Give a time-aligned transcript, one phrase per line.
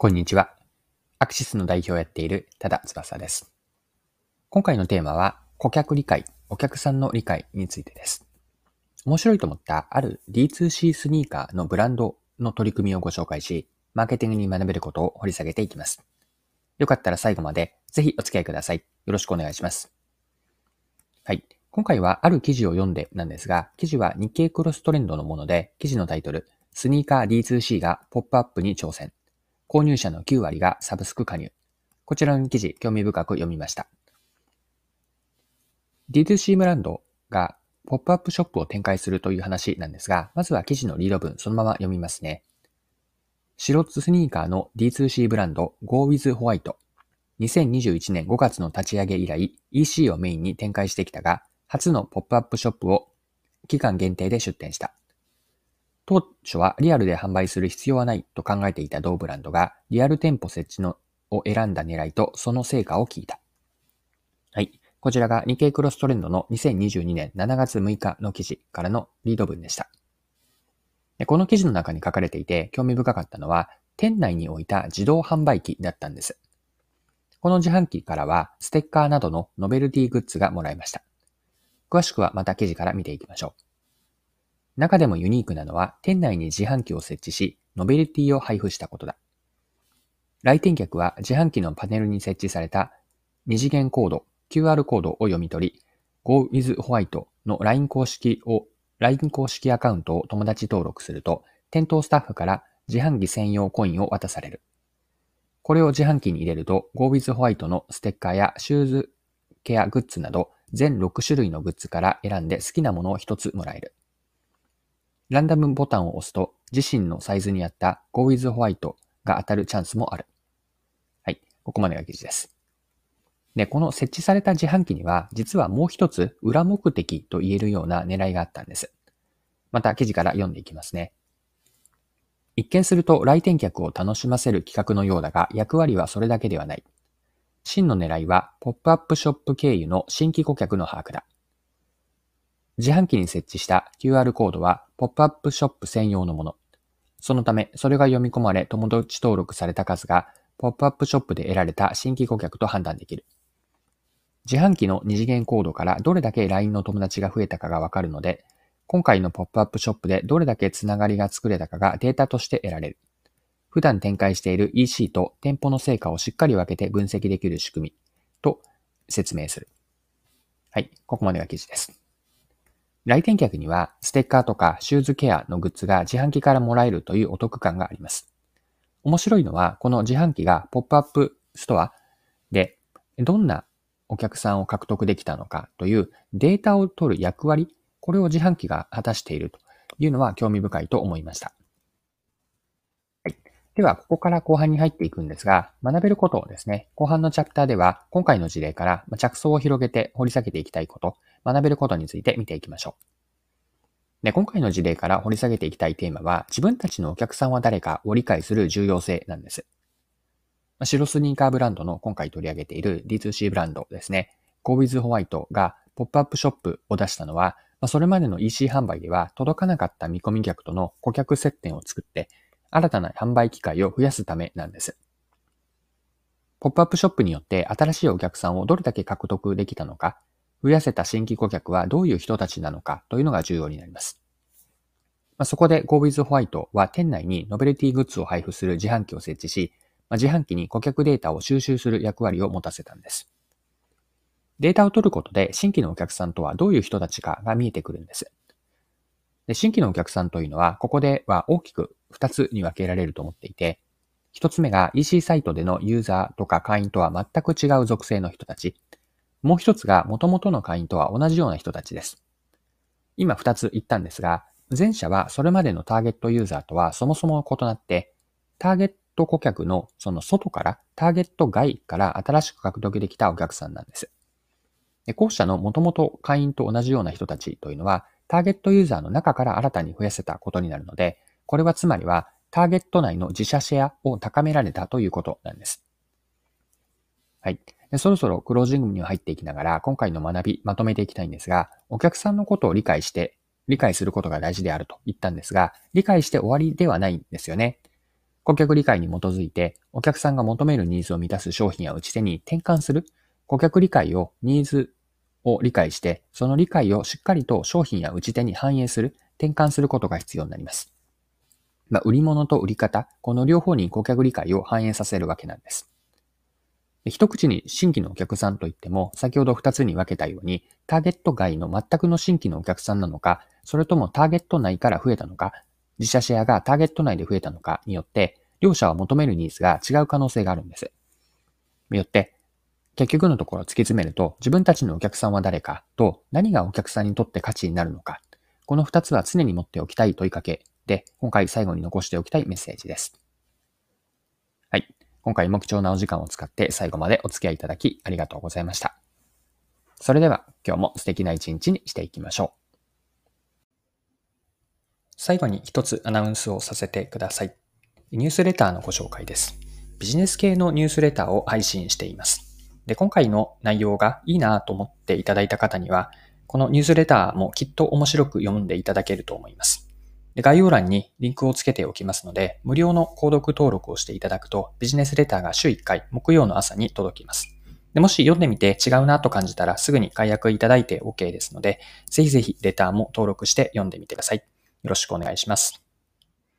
[0.00, 0.54] こんにちは。
[1.18, 3.50] アクシスの代表をやっている多田翼です。
[4.48, 8.24] 今回のテーマは、顧客理解、お客さんの理解についてです。
[9.04, 16.00] 面白いと思ったある D2C スニーカーのブランドの取り組みをご紹介し、マーケティングに学べることを掘り下げていきます。
[16.78, 18.76] よかったら最後までぜひお付き合いください。
[18.76, 19.92] よろしくお願いします。
[21.24, 21.44] はい。
[21.72, 29.12] 今回はある記事を読んでなんですが、記事は日経クロストレンドのもので、記事のタイトル、スニーカー D2C がポップアップに挑戦。
[29.68, 31.52] 購入者の9割がサブスク加入。
[32.04, 33.86] こちらの記事、興味深く読みました。
[36.10, 42.42] D2C ブランドがポップアップショップを展開するという話なんですが、まずは記事のリード文、そのまま読みますね。
[43.58, 46.74] 白スニーカーの D2C ブランド Go with White。
[47.40, 53.08] 2021年5月の立ち上げ以来、EC をメインに展開してきたが、初のポップアップショップを
[53.68, 54.94] 期間限定で出展した。
[56.08, 60.96] 当初はリアルで販売する必要はないと考えていた同ブランドがリアル店舗設置の
[61.30, 63.38] を選んだ狙いとその成果を聞いた。
[64.52, 64.80] はい。
[65.00, 69.90] こちらが日経クロストレンドの2022年7月6日の記事からのリード文でした。
[71.26, 76.38] この記事の中に書かれていて興味深かったのは店内に置いた自動販売機だったんです。
[77.40, 81.02] この自販機からはステッカーなどのノベルティグッズがもらえました。
[81.90, 83.67] 詳しくはまた記事から見ていきましょう。
[84.78, 89.16] 中でもユニークなのは、店内に自販機を設置し、ノベルティを配布したことだ。
[90.44, 92.92] 来店客は自販機のパネルに設置された
[93.46, 95.82] 二次元コード、QR コードを読み取り、
[96.22, 98.66] Go with White の LINE 公式を、
[99.00, 104.62] LINE 公式アカウントを友達登録すると、店頭スタッフから自販機専用コインを渡される。
[105.62, 109.10] これを自販機に入れると、Go with White のステッカーやシューズ
[109.64, 113.92] ケアグッズなど、全6種類のグッズから選んで好きなものを1つもらえる。
[115.30, 120.26] ランダムボタンを押すと自身のサイズに合った Go with White が当たるチャンスもある。
[121.22, 121.40] はい。
[121.62, 122.54] ここまでが記事です。
[123.54, 128.92] で、この設置された自販機には、実はもう一つ裏目的と言えるような狙いがあったんです。
[129.70, 131.12] また記事から読んでいきますね。
[132.56, 136.84] 一見すると来店客を楽しませる企画のようだが、役割はそれだけではない。
[137.64, 141.24] 真の狙いは、ポップアップショップ経由の新規顧客の把握だ。
[142.78, 146.56] 自販機に設置した QR コードはポップアップショップ専用のもの。
[147.20, 150.28] そのため、それが読み込まれ友達登録された数が
[150.58, 153.24] ポップアップショップで得られた新規顧客と判断できる。
[154.50, 158.44] 自販機の二次元コードからどれだけ LINE の友達が増えたかがわかるので、
[158.86, 162.98] 今回のポップアップショップでどれだけつながりが作れたかがデータとして得られる。
[163.68, 167.94] 普段展開している EC と店舗の成果をしっかり分けて分析できる仕組み
[168.40, 168.62] と
[169.08, 169.68] 説明する。
[170.70, 172.07] はい、ここまでが記事です。
[173.08, 178.30] 来店客にはステッカーとかシューズケアのグッズが自販機からもらえるというお得感があります。
[179.02, 181.94] 面白いのは、この自販機がポップアップストア
[182.50, 182.76] で
[183.16, 183.64] どんな
[184.10, 189.58] お客さんを獲得できたのかというデータを取る役割、これを自販機が果たしていると
[189.98, 191.54] いうのは興味深いと思いました。
[193.78, 204.24] では、ここから後半に入っていくんですが、学べることをですね、後半のチャプターでは、今回の事例から着想を広げて掘り下げていきたいこと、学べることについて見ていきましょう。
[204.24, 209.64] で、今回の事例から掘り下げていきたいテーマは、自分たちのお客さんは誰かを理解する重要性なんです。
[210.82, 214.32] 白スニーカーブランドの今回取り上げている D2C ブランドですね、
[214.64, 217.56] Go with White がポップアップショップを出したのは、
[217.86, 222.28] それまでの EC 販売では届かなかった見込み客との顧客接点を作って、
[222.70, 224.96] 新たな販売機会を増やすためなんです。
[226.60, 230.18] ポップアップショップによって新しいお客さんをどれだけ獲得できたのか、
[230.62, 234.20] 増やせた新規顧客はどういう人たちなのかというのが重要になります。
[235.38, 239.72] まあ、そこで GoWithWhite は店内にノベルティグッズを配布する自販機を設置し、
[240.10, 243.32] まあ、自販機に顧客データを収集する役割を持たせたんです。
[244.58, 248.32] データを取ることで新規のお客さんとはどういう人たちかが見えてくるんです。
[249.46, 253.80] で新規のお客さんというのは、ここでは大きく2つに分けられると思っていて、
[254.34, 258.74] 1つ目が EC サイトでのユーザーとか会員とは全く違う属性の人たち。
[259.42, 262.22] もう1つが元々の会員とは同じような人たちです。
[263.16, 264.44] 今2つ言ったんですが、
[264.76, 268.12] 前者はそれまでのターゲットユーザーとはそもそも異なって、
[268.58, 274.10] ターゲット顧客のその外から、ターゲット外から新しく獲得できたお客さんなんです。
[275.06, 285.82] で後者の元々会員と同じような人たちというのは、ターゲットユーザーの中から新たに増やせたことになるので、これはつまりはターゲット内の自社シェアを高められたということなんです。
[287.40, 287.58] はい。
[287.90, 297.78] でそろそろクロージングに入っていきながら、今回の学びまとめていきたいんですが、お客さんのことを理解して、理解することが大事であると言ったんですが、理解して終わりではないんですよね。
[298.44, 303.06] 顧客理解に基づいて、お客さんが求めるニーズを満たす商品や打ち手に転換する、
[303.46, 304.92] 顧客理解を、ニーズ
[305.44, 310.97] を理解して、その理解をしっかりと商品や打ち手に反映する、転換することが必要になります。
[311.90, 315.90] まあ、売り物と売り方、この両方に顧客理解を反映させるわけなんです。
[317.04, 325.52] 一口に新規のお客さんといっても、先ほど二つに分けたように、ターゲット外の全くの新規のお客さんなのか、それともターゲット内から増えたのか、
[325.98, 330.90] 自社シェアがターゲット内で増えたのかによって、両者は求めるニーズが違う可能性があるんです。
[331.90, 332.34] よって、
[332.96, 338.20] 結局のところ突き詰めると、自分たちのお客さんは誰かと何がお客さんにとって価値になるのか、
[338.66, 343.12] この二つは常に持っておきたい問いかけで、今回最後に残しておきたいメッセージです。
[344.70, 344.88] はい。
[345.20, 348.98] 今回も貴重なお時間を使って最後までお付き合いいただきありがとうございました。
[350.00, 352.76] それでは今日も素敵な一日にしていきましょう。
[355.18, 357.54] 最後に一つアナウンスをさせてください。
[358.10, 359.60] ニュースレターのご紹介です。
[359.98, 362.72] ビジネス系のニュースレターを配信しています。
[362.86, 366.10] で、今回の内容がいいなと思っていただいた方には、
[366.46, 369.87] このニュースレターもきっと面白く読んでいただけると思います。
[370.42, 377.54] 概要欄にリンクをつけておきますので、無料の購読登録をしていただくと、ビジネスレターが週1回、木曜の朝に届きます。
[377.94, 381.80] でもし読んでみて違うなと感じたらすぐに解約いただいて OK ですので、
[382.10, 384.38] ぜひぜひレターも登録して読んでみてください。
[384.38, 384.44] よ
[384.84, 385.87] ろしくお願いします。